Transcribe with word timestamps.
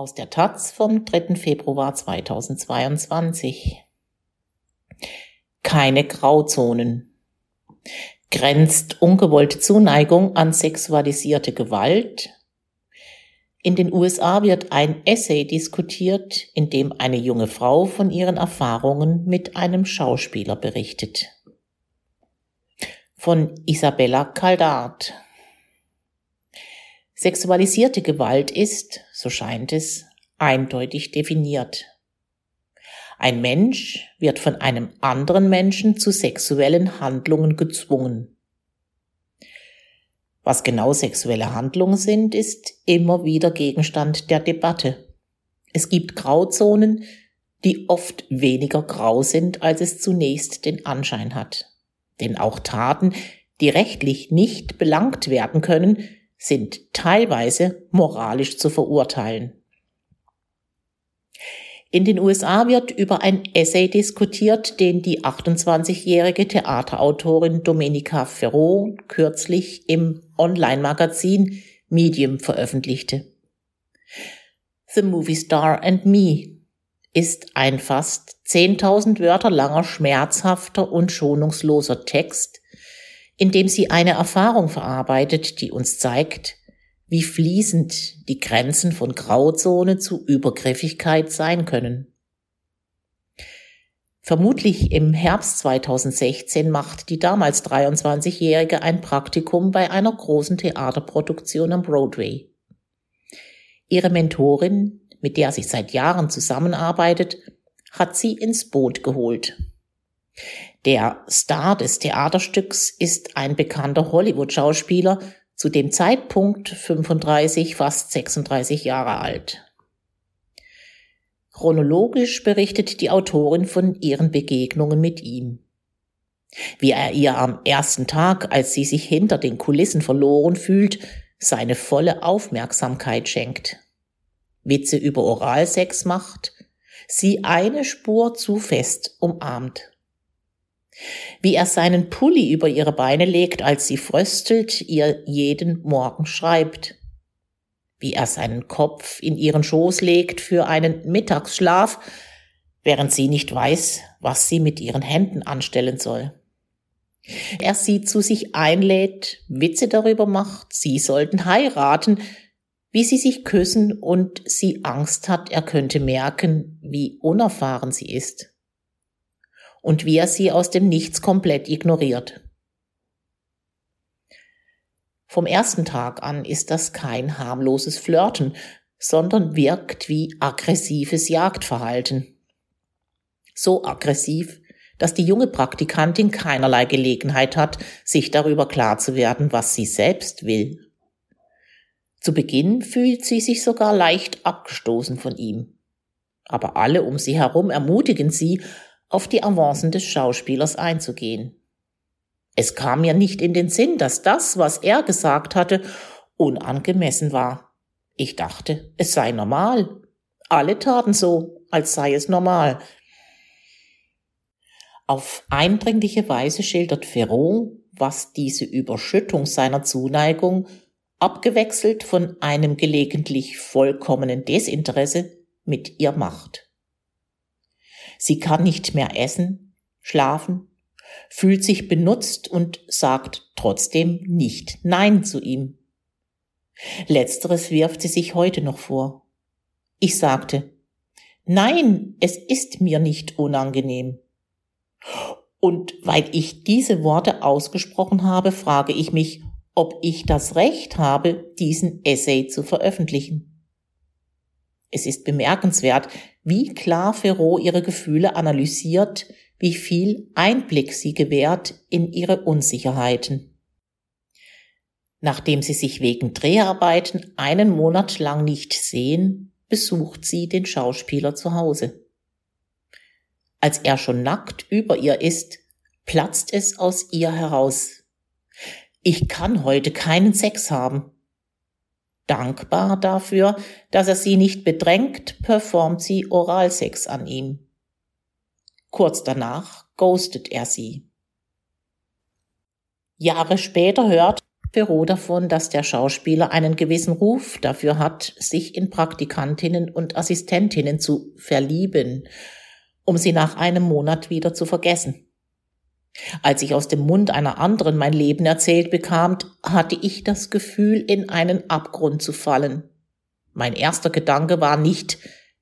Aus 0.00 0.14
der 0.14 0.30
Taz 0.30 0.72
vom 0.72 1.04
3. 1.04 1.34
Februar 1.34 1.94
2022. 1.94 3.84
Keine 5.62 6.04
Grauzonen. 6.04 7.14
Grenzt 8.30 9.02
ungewollte 9.02 9.60
Zuneigung 9.60 10.36
an 10.36 10.54
sexualisierte 10.54 11.52
Gewalt? 11.52 12.30
In 13.62 13.76
den 13.76 13.92
USA 13.92 14.42
wird 14.42 14.72
ein 14.72 15.04
Essay 15.04 15.46
diskutiert, 15.46 16.46
in 16.54 16.70
dem 16.70 16.94
eine 16.98 17.18
junge 17.18 17.46
Frau 17.46 17.84
von 17.84 18.10
ihren 18.10 18.38
Erfahrungen 18.38 19.26
mit 19.26 19.54
einem 19.54 19.84
Schauspieler 19.84 20.56
berichtet. 20.56 21.26
Von 23.18 23.54
Isabella 23.66 24.24
Caldart. 24.24 25.12
Sexualisierte 27.20 28.00
Gewalt 28.00 28.50
ist, 28.50 29.00
so 29.12 29.28
scheint 29.28 29.74
es, 29.74 30.06
eindeutig 30.38 31.10
definiert. 31.10 31.84
Ein 33.18 33.42
Mensch 33.42 34.08
wird 34.18 34.38
von 34.38 34.54
einem 34.54 34.88
anderen 35.02 35.50
Menschen 35.50 35.98
zu 35.98 36.12
sexuellen 36.12 36.98
Handlungen 36.98 37.58
gezwungen. 37.58 38.38
Was 40.44 40.62
genau 40.62 40.94
sexuelle 40.94 41.52
Handlungen 41.52 41.98
sind, 41.98 42.34
ist 42.34 42.72
immer 42.86 43.22
wieder 43.22 43.50
Gegenstand 43.50 44.30
der 44.30 44.40
Debatte. 44.40 45.12
Es 45.74 45.90
gibt 45.90 46.16
Grauzonen, 46.16 47.04
die 47.64 47.86
oft 47.90 48.24
weniger 48.30 48.82
grau 48.82 49.22
sind, 49.22 49.62
als 49.62 49.82
es 49.82 50.00
zunächst 50.00 50.64
den 50.64 50.86
Anschein 50.86 51.34
hat. 51.34 51.66
Denn 52.18 52.38
auch 52.38 52.60
Taten, 52.60 53.12
die 53.60 53.68
rechtlich 53.68 54.30
nicht 54.30 54.78
belangt 54.78 55.28
werden 55.28 55.60
können, 55.60 55.98
sind 56.40 56.92
teilweise 56.94 57.86
moralisch 57.90 58.56
zu 58.56 58.70
verurteilen. 58.70 59.52
In 61.92 62.04
den 62.04 62.18
USA 62.18 62.66
wird 62.66 62.92
über 62.92 63.22
ein 63.22 63.42
Essay 63.52 63.88
diskutiert, 63.88 64.80
den 64.80 65.02
die 65.02 65.22
28-jährige 65.24 66.48
Theaterautorin 66.48 67.62
Domenica 67.62 68.24
Ferro 68.24 68.96
kürzlich 69.08 69.88
im 69.88 70.22
Online-Magazin 70.38 71.62
Medium 71.88 72.38
veröffentlichte. 72.38 73.32
The 74.86 75.02
Movie 75.02 75.34
Star 75.34 75.82
and 75.82 76.06
Me 76.06 76.60
ist 77.12 77.48
ein 77.54 77.78
fast 77.80 78.36
10.000 78.46 79.18
Wörter 79.20 79.50
langer 79.50 79.84
schmerzhafter 79.84 80.90
und 80.90 81.12
schonungsloser 81.12 82.04
Text, 82.04 82.59
indem 83.40 83.68
sie 83.68 83.90
eine 83.90 84.10
Erfahrung 84.10 84.68
verarbeitet, 84.68 85.62
die 85.62 85.72
uns 85.72 85.98
zeigt, 85.98 86.56
wie 87.08 87.22
fließend 87.22 88.28
die 88.28 88.38
Grenzen 88.38 88.92
von 88.92 89.14
Grauzone 89.14 89.96
zu 89.96 90.22
Übergriffigkeit 90.26 91.32
sein 91.32 91.64
können. 91.64 92.14
Vermutlich 94.20 94.92
im 94.92 95.14
Herbst 95.14 95.58
2016 95.60 96.68
macht 96.68 97.08
die 97.08 97.18
damals 97.18 97.64
23-Jährige 97.64 98.82
ein 98.82 99.00
Praktikum 99.00 99.70
bei 99.70 99.90
einer 99.90 100.12
großen 100.12 100.58
Theaterproduktion 100.58 101.72
am 101.72 101.80
Broadway. 101.80 102.54
Ihre 103.88 104.10
Mentorin, 104.10 105.08
mit 105.22 105.38
der 105.38 105.50
sie 105.52 105.62
seit 105.62 105.92
Jahren 105.92 106.28
zusammenarbeitet, 106.28 107.38
hat 107.90 108.18
sie 108.18 108.34
ins 108.34 108.68
Boot 108.68 109.02
geholt. 109.02 109.56
Der 110.86 111.24
Star 111.28 111.76
des 111.76 111.98
Theaterstücks 111.98 112.90
ist 112.90 113.36
ein 113.36 113.54
bekannter 113.54 114.12
Hollywood-Schauspieler, 114.12 115.18
zu 115.54 115.68
dem 115.68 115.90
Zeitpunkt 115.92 116.70
35, 116.70 117.76
fast 117.76 118.12
36 118.12 118.84
Jahre 118.84 119.18
alt. 119.18 119.62
Chronologisch 121.52 122.42
berichtet 122.44 123.02
die 123.02 123.10
Autorin 123.10 123.66
von 123.66 123.94
ihren 124.00 124.30
Begegnungen 124.30 124.98
mit 125.02 125.20
ihm. 125.20 125.58
Wie 126.78 126.92
er 126.92 127.12
ihr 127.12 127.36
am 127.36 127.60
ersten 127.66 128.06
Tag, 128.06 128.54
als 128.54 128.72
sie 128.72 128.86
sich 128.86 129.04
hinter 129.04 129.36
den 129.36 129.58
Kulissen 129.58 130.00
verloren 130.00 130.56
fühlt, 130.56 131.00
seine 131.38 131.74
volle 131.74 132.22
Aufmerksamkeit 132.22 133.28
schenkt. 133.28 133.76
Witze 134.64 134.96
über 134.96 135.22
Oralsex 135.22 136.06
macht, 136.06 136.54
sie 137.06 137.44
eine 137.44 137.84
Spur 137.84 138.32
zu 138.32 138.56
fest 138.56 139.16
umarmt 139.20 139.89
wie 141.42 141.54
er 141.54 141.66
seinen 141.66 142.10
Pulli 142.10 142.50
über 142.50 142.68
ihre 142.68 142.92
Beine 142.92 143.24
legt, 143.24 143.62
als 143.62 143.86
sie 143.86 143.96
fröstelt, 143.96 144.80
ihr 144.82 145.22
jeden 145.26 145.82
Morgen 145.82 146.26
schreibt, 146.26 146.96
wie 147.98 148.14
er 148.14 148.26
seinen 148.26 148.68
Kopf 148.68 149.20
in 149.22 149.36
ihren 149.36 149.62
Schoß 149.62 150.00
legt 150.00 150.40
für 150.40 150.66
einen 150.66 151.10
Mittagsschlaf, 151.10 152.00
während 152.82 153.12
sie 153.12 153.28
nicht 153.28 153.54
weiß, 153.54 154.00
was 154.20 154.48
sie 154.48 154.60
mit 154.60 154.80
ihren 154.80 155.02
Händen 155.02 155.42
anstellen 155.42 155.98
soll. 155.98 156.34
Er 157.58 157.74
sie 157.74 158.00
zu 158.00 158.22
sich 158.22 158.54
einlädt, 158.54 159.44
Witze 159.48 159.88
darüber 159.88 160.26
macht, 160.26 160.72
sie 160.72 160.98
sollten 160.98 161.44
heiraten, 161.44 162.18
wie 162.90 163.04
sie 163.04 163.18
sich 163.18 163.44
küssen 163.44 163.92
und 163.92 164.42
sie 164.46 164.80
Angst 164.82 165.28
hat, 165.28 165.52
er 165.52 165.62
könnte 165.62 166.00
merken, 166.00 166.80
wie 166.82 167.18
unerfahren 167.20 167.92
sie 167.92 168.10
ist 168.12 168.49
und 169.80 170.04
wie 170.04 170.16
er 170.16 170.28
sie 170.28 170.50
aus 170.52 170.70
dem 170.70 170.88
Nichts 170.88 171.22
komplett 171.22 171.68
ignoriert. 171.68 172.40
Vom 175.26 175.46
ersten 175.46 175.84
Tag 175.84 176.22
an 176.22 176.44
ist 176.44 176.70
das 176.70 176.92
kein 176.92 177.38
harmloses 177.38 177.98
Flirten, 177.98 178.56
sondern 178.98 179.54
wirkt 179.54 180.08
wie 180.08 180.34
aggressives 180.40 181.28
Jagdverhalten. 181.28 182.36
So 183.54 183.84
aggressiv, 183.84 184.60
dass 184.98 185.14
die 185.14 185.24
junge 185.24 185.46
Praktikantin 185.46 186.30
keinerlei 186.30 186.84
Gelegenheit 186.84 187.56
hat, 187.56 187.78
sich 188.04 188.30
darüber 188.30 188.68
klar 188.68 188.98
zu 188.98 189.14
werden, 189.14 189.52
was 189.52 189.74
sie 189.74 189.86
selbst 189.86 190.44
will. 190.44 190.90
Zu 192.20 192.34
Beginn 192.34 192.82
fühlt 192.82 193.24
sie 193.24 193.40
sich 193.40 193.64
sogar 193.64 193.96
leicht 193.96 194.44
abgestoßen 194.44 195.16
von 195.16 195.36
ihm. 195.36 195.78
Aber 196.44 196.76
alle 196.76 197.02
um 197.02 197.18
sie 197.18 197.38
herum 197.38 197.70
ermutigen 197.70 198.30
sie, 198.30 198.60
auf 199.10 199.28
die 199.28 199.42
Avancen 199.42 199.90
des 199.90 200.04
Schauspielers 200.04 200.76
einzugehen. 200.76 201.56
Es 202.56 202.74
kam 202.74 203.02
mir 203.02 203.12
nicht 203.12 203.42
in 203.42 203.52
den 203.52 203.68
Sinn, 203.68 203.98
dass 203.98 204.22
das, 204.22 204.56
was 204.56 204.78
er 204.78 205.02
gesagt 205.02 205.54
hatte, 205.54 205.82
unangemessen 206.36 207.32
war. 207.32 207.74
Ich 208.14 208.36
dachte, 208.36 208.92
es 208.96 209.12
sei 209.12 209.32
normal. 209.32 210.00
Alle 210.48 210.78
taten 210.78 211.12
so, 211.12 211.64
als 211.70 211.94
sei 211.94 212.14
es 212.14 212.28
normal. 212.28 212.78
Auf 215.06 215.44
eindringliche 215.50 216.28
Weise 216.28 216.62
schildert 216.62 217.04
Ferrot, 217.04 217.72
was 217.92 218.32
diese 218.32 218.64
Überschüttung 218.64 219.44
seiner 219.44 219.82
Zuneigung, 219.82 220.68
abgewechselt 221.18 222.04
von 222.04 222.36
einem 222.40 222.76
gelegentlich 222.76 223.58
vollkommenen 223.58 224.44
Desinteresse, 224.44 225.36
mit 225.64 226.00
ihr 226.00 226.12
macht. 226.12 226.69
Sie 228.22 228.38
kann 228.38 228.64
nicht 228.64 228.94
mehr 228.94 229.18
essen, 229.18 229.74
schlafen, 230.02 230.68
fühlt 231.30 231.64
sich 231.64 231.88
benutzt 231.88 232.48
und 232.48 232.84
sagt 232.86 233.50
trotzdem 233.56 234.20
nicht 234.26 234.78
Nein 234.82 235.24
zu 235.24 235.40
ihm. 235.40 235.78
Letzteres 237.08 237.70
wirft 237.70 238.02
sie 238.02 238.08
sich 238.08 238.34
heute 238.34 238.60
noch 238.60 238.76
vor. 238.76 239.26
Ich 240.00 240.18
sagte, 240.18 240.70
Nein, 241.46 242.16
es 242.20 242.36
ist 242.36 242.82
mir 242.82 242.98
nicht 242.98 243.38
unangenehm. 243.38 244.18
Und 245.58 245.94
weil 246.02 246.28
ich 246.32 246.62
diese 246.62 247.02
Worte 247.02 247.42
ausgesprochen 247.42 248.22
habe, 248.22 248.52
frage 248.52 248.92
ich 248.92 249.12
mich, 249.12 249.42
ob 249.74 249.94
ich 250.02 250.26
das 250.26 250.56
Recht 250.56 250.98
habe, 250.98 251.54
diesen 251.58 252.04
Essay 252.04 252.48
zu 252.48 252.62
veröffentlichen. 252.62 253.64
Es 254.90 255.06
ist 255.06 255.24
bemerkenswert, 255.24 256.08
wie 256.50 256.74
klar 256.74 257.14
Ferrot 257.14 257.62
ihre 257.62 257.80
Gefühle 257.80 258.36
analysiert, 258.36 259.32
wie 259.58 259.72
viel 259.72 260.30
Einblick 260.34 260.92
sie 260.92 261.14
gewährt 261.14 261.74
in 261.88 262.12
ihre 262.12 262.42
Unsicherheiten. 262.42 263.56
Nachdem 265.20 265.62
sie 265.62 265.74
sich 265.74 266.00
wegen 266.00 266.34
Dreharbeiten 266.34 267.32
einen 267.36 267.70
Monat 267.70 268.18
lang 268.18 268.44
nicht 268.44 268.72
sehen, 268.72 269.52
besucht 269.68 270.24
sie 270.24 270.48
den 270.48 270.66
Schauspieler 270.66 271.34
zu 271.34 271.54
Hause. 271.54 272.04
Als 273.60 273.78
er 273.78 273.96
schon 273.96 274.22
nackt 274.22 274.66
über 274.70 274.96
ihr 274.96 275.20
ist, 275.20 275.58
platzt 276.04 276.52
es 276.52 276.78
aus 276.78 277.12
ihr 277.12 277.30
heraus. 277.30 278.02
Ich 279.02 279.28
kann 279.28 279.62
heute 279.64 279.92
keinen 279.92 280.34
Sex 280.34 280.70
haben. 280.70 281.12
Dankbar 282.30 282.96
dafür, 282.96 283.56
dass 283.90 284.06
er 284.06 284.14
sie 284.14 284.36
nicht 284.36 284.62
bedrängt, 284.62 285.42
performt 285.42 286.00
sie 286.00 286.30
Oralsex 286.30 287.08
an 287.08 287.26
ihm. 287.26 287.66
Kurz 288.90 289.24
danach 289.24 289.86
ghostet 289.96 290.52
er 290.52 290.64
sie. 290.64 291.10
Jahre 293.18 293.58
später 293.58 294.08
hört, 294.08 294.44
Perot 294.70 295.10
davon, 295.10 295.48
dass 295.48 295.70
der 295.70 295.82
Schauspieler 295.82 296.52
einen 296.52 296.76
gewissen 296.76 297.14
Ruf 297.14 297.58
dafür 297.58 297.98
hat, 297.98 298.32
sich 298.38 298.76
in 298.76 298.90
Praktikantinnen 298.90 299.90
und 299.90 300.16
Assistentinnen 300.16 301.00
zu 301.00 301.34
verlieben, 301.36 302.28
um 303.04 303.16
sie 303.16 303.32
nach 303.32 303.56
einem 303.56 303.82
Monat 303.82 304.30
wieder 304.30 304.54
zu 304.54 304.66
vergessen. 304.66 305.29
Als 306.42 306.62
ich 306.62 306.74
aus 306.74 306.88
dem 306.88 307.00
Mund 307.00 307.30
einer 307.30 307.58
anderen 307.58 307.96
mein 307.96 308.12
Leben 308.12 308.44
erzählt 308.46 308.90
bekam, 308.90 309.38
hatte 309.64 309.96
ich 310.00 310.24
das 310.24 310.50
Gefühl, 310.50 310.98
in 310.98 311.28
einen 311.28 311.70
Abgrund 311.70 312.22
zu 312.22 312.32
fallen. 312.32 312.88
Mein 313.52 313.74
erster 313.74 314.10
Gedanke 314.10 314.60
war 314.60 314.76
nicht, 314.76 315.18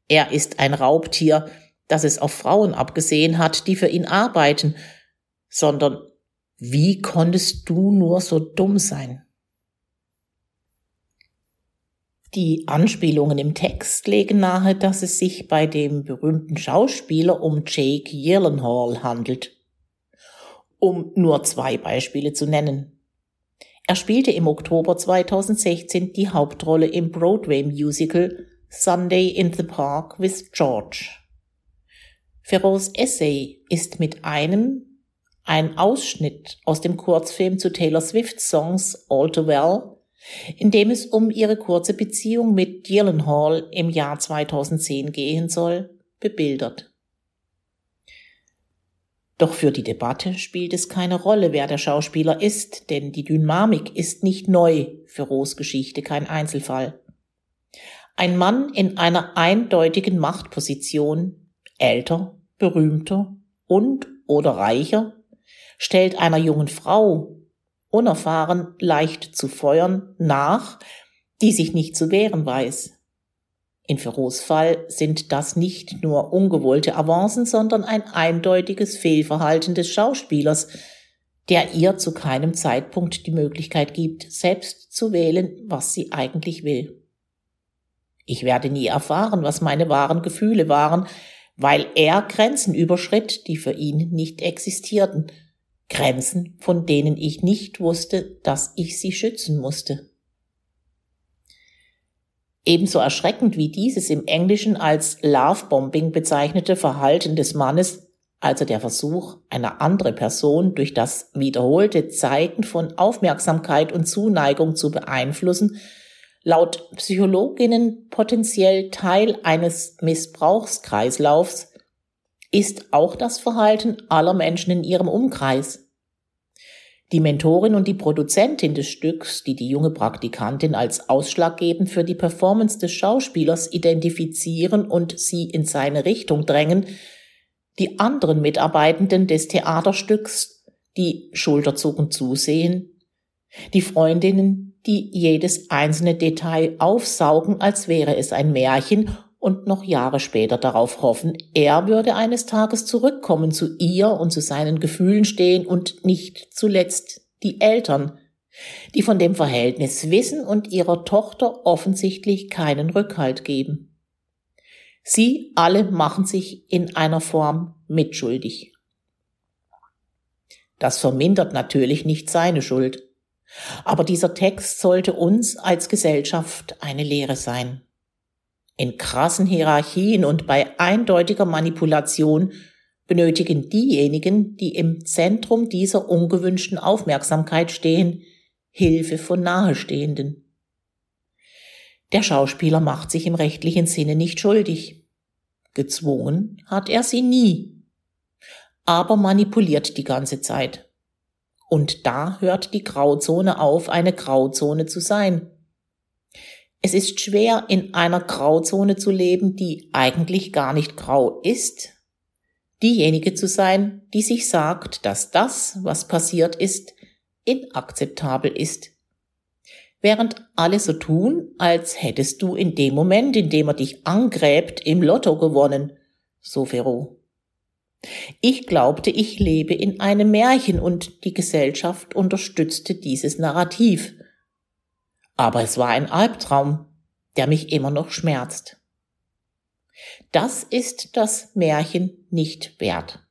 er 0.08 0.32
ist 0.32 0.58
ein 0.58 0.74
Raubtier, 0.74 1.50
das 1.86 2.04
es 2.04 2.18
auf 2.18 2.32
Frauen 2.32 2.74
abgesehen 2.74 3.38
hat, 3.38 3.66
die 3.66 3.76
für 3.76 3.88
ihn 3.88 4.06
arbeiten, 4.06 4.74
sondern 5.48 5.98
wie 6.58 7.00
konntest 7.00 7.68
du 7.68 7.92
nur 7.92 8.20
so 8.20 8.38
dumm 8.38 8.78
sein? 8.78 9.22
Die 12.34 12.64
Anspielungen 12.66 13.38
im 13.38 13.54
Text 13.54 14.06
legen 14.06 14.40
nahe, 14.40 14.74
dass 14.74 15.02
es 15.02 15.18
sich 15.18 15.48
bei 15.48 15.66
dem 15.66 16.04
berühmten 16.04 16.58
Schauspieler 16.58 17.40
um 17.42 17.62
Jake 17.66 18.10
Gyllenhaal 18.10 19.02
handelt. 19.02 19.57
Um 20.78 21.12
nur 21.14 21.42
zwei 21.44 21.76
Beispiele 21.76 22.32
zu 22.32 22.46
nennen. 22.46 23.00
Er 23.86 23.96
spielte 23.96 24.30
im 24.30 24.46
Oktober 24.46 24.96
2016 24.96 26.12
die 26.12 26.28
Hauptrolle 26.28 26.86
im 26.86 27.10
Broadway-Musical 27.10 28.46
Sunday 28.68 29.28
in 29.28 29.52
the 29.52 29.62
Park 29.62 30.20
with 30.20 30.52
George. 30.52 31.08
Ferros 32.42 32.88
Essay 32.94 33.62
ist 33.70 33.98
mit 33.98 34.24
einem 34.24 34.88
ein 35.44 35.78
Ausschnitt 35.78 36.58
aus 36.66 36.82
dem 36.82 36.98
Kurzfilm 36.98 37.58
zu 37.58 37.72
Taylor 37.72 38.02
Swift's 38.02 38.50
Songs 38.50 39.06
All 39.08 39.30
Too 39.30 39.46
Well, 39.46 39.96
in 40.58 40.70
dem 40.70 40.90
es 40.90 41.06
um 41.06 41.30
ihre 41.30 41.56
kurze 41.56 41.94
Beziehung 41.94 42.52
mit 42.52 42.86
Gyllenhaal 42.86 43.68
im 43.72 43.88
Jahr 43.88 44.18
2010 44.18 45.12
gehen 45.12 45.48
soll, 45.48 45.98
bebildert. 46.20 46.92
Doch 49.38 49.52
für 49.52 49.70
die 49.70 49.84
Debatte 49.84 50.34
spielt 50.34 50.72
es 50.72 50.88
keine 50.88 51.14
Rolle, 51.14 51.52
wer 51.52 51.68
der 51.68 51.78
Schauspieler 51.78 52.42
ist, 52.42 52.90
denn 52.90 53.12
die 53.12 53.22
Dynamik 53.22 53.96
ist 53.96 54.24
nicht 54.24 54.48
neu, 54.48 54.88
für 55.06 55.22
Rohs 55.22 55.56
Geschichte 55.56 56.02
kein 56.02 56.26
Einzelfall. 56.28 57.00
Ein 58.16 58.36
Mann 58.36 58.74
in 58.74 58.98
einer 58.98 59.36
eindeutigen 59.36 60.18
Machtposition, 60.18 61.52
älter, 61.78 62.36
berühmter 62.58 63.36
und 63.68 64.08
oder 64.26 64.50
reicher, 64.56 65.14
stellt 65.78 66.18
einer 66.18 66.38
jungen 66.38 66.66
Frau, 66.66 67.38
unerfahren, 67.90 68.74
leicht 68.80 69.36
zu 69.36 69.46
feuern, 69.46 70.16
nach, 70.18 70.80
die 71.40 71.52
sich 71.52 71.72
nicht 71.74 71.96
zu 71.96 72.10
wehren 72.10 72.44
weiß. 72.44 72.97
In 73.88 73.96
Ferros 73.96 74.42
Fall 74.42 74.84
sind 74.88 75.32
das 75.32 75.56
nicht 75.56 76.02
nur 76.02 76.30
ungewollte 76.30 76.94
Avancen, 76.94 77.46
sondern 77.46 77.84
ein 77.84 78.02
eindeutiges 78.02 78.98
Fehlverhalten 78.98 79.74
des 79.74 79.88
Schauspielers, 79.88 80.68
der 81.48 81.72
ihr 81.72 81.96
zu 81.96 82.12
keinem 82.12 82.52
Zeitpunkt 82.52 83.26
die 83.26 83.30
Möglichkeit 83.30 83.94
gibt, 83.94 84.30
selbst 84.30 84.92
zu 84.92 85.12
wählen, 85.12 85.56
was 85.68 85.94
sie 85.94 86.12
eigentlich 86.12 86.64
will. 86.64 87.02
Ich 88.26 88.42
werde 88.42 88.68
nie 88.68 88.88
erfahren, 88.88 89.42
was 89.42 89.62
meine 89.62 89.88
wahren 89.88 90.20
Gefühle 90.20 90.68
waren, 90.68 91.06
weil 91.56 91.86
er 91.94 92.20
Grenzen 92.20 92.74
überschritt, 92.74 93.48
die 93.48 93.56
für 93.56 93.72
ihn 93.72 94.10
nicht 94.10 94.42
existierten, 94.42 95.32
Grenzen, 95.88 96.58
von 96.60 96.84
denen 96.84 97.16
ich 97.16 97.42
nicht 97.42 97.80
wusste, 97.80 98.38
dass 98.42 98.74
ich 98.76 99.00
sie 99.00 99.12
schützen 99.12 99.58
musste. 99.58 100.07
Ebenso 102.68 102.98
erschreckend 102.98 103.56
wie 103.56 103.70
dieses 103.70 104.10
im 104.10 104.26
Englischen 104.26 104.76
als 104.76 105.16
Lovebombing 105.22 106.12
bezeichnete 106.12 106.76
Verhalten 106.76 107.34
des 107.34 107.54
Mannes, 107.54 108.10
also 108.40 108.66
der 108.66 108.78
Versuch, 108.78 109.38
eine 109.48 109.80
andere 109.80 110.12
Person 110.12 110.74
durch 110.74 110.92
das 110.92 111.30
wiederholte 111.32 112.08
Zeigen 112.08 112.64
von 112.64 112.92
Aufmerksamkeit 112.98 113.90
und 113.90 114.04
Zuneigung 114.04 114.76
zu 114.76 114.90
beeinflussen, 114.90 115.80
laut 116.42 116.90
Psychologinnen 116.96 118.10
potenziell 118.10 118.90
Teil 118.90 119.38
eines 119.44 119.96
Missbrauchskreislaufs, 120.02 121.72
ist 122.50 122.92
auch 122.92 123.16
das 123.16 123.38
Verhalten 123.38 123.96
aller 124.10 124.34
Menschen 124.34 124.72
in 124.72 124.84
ihrem 124.84 125.08
Umkreis. 125.08 125.87
Die 127.12 127.20
Mentorin 127.20 127.74
und 127.74 127.88
die 127.88 127.94
Produzentin 127.94 128.74
des 128.74 128.88
Stücks, 128.88 129.42
die 129.42 129.56
die 129.56 129.68
junge 129.68 129.90
Praktikantin 129.90 130.74
als 130.74 131.08
ausschlaggebend 131.08 131.88
für 131.88 132.04
die 132.04 132.14
Performance 132.14 132.78
des 132.78 132.92
Schauspielers 132.92 133.72
identifizieren 133.72 134.86
und 134.86 135.18
sie 135.18 135.48
in 135.48 135.64
seine 135.64 136.04
Richtung 136.04 136.44
drängen, 136.44 136.86
die 137.78 137.98
anderen 137.98 138.42
Mitarbeitenden 138.42 139.26
des 139.26 139.48
Theaterstücks, 139.48 140.64
die 140.96 141.30
schulterzuckend 141.32 142.12
zusehen, 142.12 143.00
die 143.72 143.80
Freundinnen, 143.80 144.78
die 144.86 145.10
jedes 145.12 145.70
einzelne 145.70 146.14
Detail 146.14 146.74
aufsaugen, 146.78 147.60
als 147.60 147.88
wäre 147.88 148.16
es 148.16 148.32
ein 148.32 148.52
Märchen 148.52 149.16
und 149.38 149.66
noch 149.66 149.84
Jahre 149.84 150.20
später 150.20 150.58
darauf 150.58 151.02
hoffen, 151.02 151.36
er 151.54 151.86
würde 151.86 152.14
eines 152.14 152.46
Tages 152.46 152.86
zurückkommen 152.86 153.52
zu 153.52 153.76
ihr 153.78 154.10
und 154.10 154.32
zu 154.32 154.40
seinen 154.40 154.80
Gefühlen 154.80 155.24
stehen 155.24 155.66
und 155.66 156.04
nicht 156.04 156.48
zuletzt 156.52 157.22
die 157.42 157.60
Eltern, 157.60 158.18
die 158.94 159.02
von 159.02 159.18
dem 159.18 159.34
Verhältnis 159.34 160.10
wissen 160.10 160.44
und 160.44 160.68
ihrer 160.72 161.04
Tochter 161.04 161.64
offensichtlich 161.64 162.50
keinen 162.50 162.90
Rückhalt 162.90 163.44
geben. 163.44 163.96
Sie 165.04 165.52
alle 165.54 165.84
machen 165.84 166.26
sich 166.26 166.70
in 166.70 166.96
einer 166.96 167.20
Form 167.20 167.76
mitschuldig. 167.86 168.74
Das 170.78 170.98
vermindert 170.98 171.52
natürlich 171.52 172.04
nicht 172.04 172.30
seine 172.30 172.62
Schuld. 172.62 173.04
Aber 173.84 174.04
dieser 174.04 174.34
Text 174.34 174.80
sollte 174.80 175.14
uns 175.14 175.56
als 175.56 175.88
Gesellschaft 175.88 176.76
eine 176.80 177.02
Lehre 177.02 177.36
sein. 177.36 177.87
In 178.78 178.96
krassen 178.96 179.44
Hierarchien 179.44 180.24
und 180.24 180.46
bei 180.46 180.78
eindeutiger 180.78 181.44
Manipulation 181.44 182.52
benötigen 183.08 183.68
diejenigen, 183.68 184.56
die 184.56 184.76
im 184.76 185.04
Zentrum 185.04 185.68
dieser 185.68 186.08
ungewünschten 186.08 186.78
Aufmerksamkeit 186.78 187.72
stehen, 187.72 188.22
Hilfe 188.70 189.18
von 189.18 189.40
Nahestehenden. 189.40 190.54
Der 192.12 192.22
Schauspieler 192.22 192.78
macht 192.78 193.10
sich 193.10 193.26
im 193.26 193.34
rechtlichen 193.34 193.88
Sinne 193.88 194.14
nicht 194.14 194.38
schuldig. 194.38 195.04
Gezwungen 195.74 196.62
hat 196.66 196.88
er 196.88 197.02
sie 197.02 197.22
nie, 197.22 197.82
aber 198.84 199.16
manipuliert 199.16 199.96
die 199.96 200.04
ganze 200.04 200.40
Zeit. 200.40 200.88
Und 201.68 202.06
da 202.06 202.40
hört 202.40 202.72
die 202.74 202.84
Grauzone 202.84 203.60
auf, 203.60 203.88
eine 203.88 204.12
Grauzone 204.12 204.86
zu 204.86 205.00
sein. 205.00 205.50
Es 206.80 206.94
ist 206.94 207.20
schwer, 207.20 207.64
in 207.68 207.94
einer 207.94 208.20
Grauzone 208.20 208.96
zu 208.96 209.10
leben, 209.10 209.56
die 209.56 209.90
eigentlich 209.92 210.52
gar 210.52 210.72
nicht 210.72 210.96
grau 210.96 211.40
ist. 211.42 211.90
Diejenige 212.82 213.34
zu 213.34 213.48
sein, 213.48 214.02
die 214.14 214.22
sich 214.22 214.48
sagt, 214.48 215.04
dass 215.04 215.30
das, 215.32 215.78
was 215.82 216.06
passiert 216.06 216.54
ist, 216.54 216.94
inakzeptabel 217.44 218.52
ist. 218.52 218.90
Während 220.00 220.48
alle 220.54 220.78
so 220.78 220.92
tun, 220.92 221.48
als 221.58 222.00
hättest 222.00 222.40
du 222.42 222.54
in 222.54 222.76
dem 222.76 222.94
Moment, 222.94 223.36
in 223.36 223.50
dem 223.50 223.66
er 223.66 223.74
dich 223.74 224.06
angräbt, 224.06 224.86
im 224.86 225.02
Lotto 225.02 225.36
gewonnen, 225.36 225.92
so 226.40 226.64
Ferro. 226.64 227.16
Ich 228.40 228.68
glaubte, 228.68 229.10
ich 229.10 229.40
lebe 229.40 229.74
in 229.74 229.98
einem 229.98 230.30
Märchen 230.30 230.78
und 230.78 231.24
die 231.24 231.34
Gesellschaft 231.34 232.14
unterstützte 232.14 232.94
dieses 232.94 233.38
Narrativ 233.38 234.14
aber 235.38 235.62
es 235.62 235.78
war 235.78 235.88
ein 235.88 236.10
Albtraum, 236.10 236.84
der 237.36 237.46
mich 237.46 237.72
immer 237.72 237.90
noch 237.90 238.10
schmerzt. 238.10 238.76
Das 240.32 240.64
ist 240.64 241.16
das 241.16 241.54
Märchen 241.54 242.26
nicht 242.28 242.78
wert. 242.80 243.26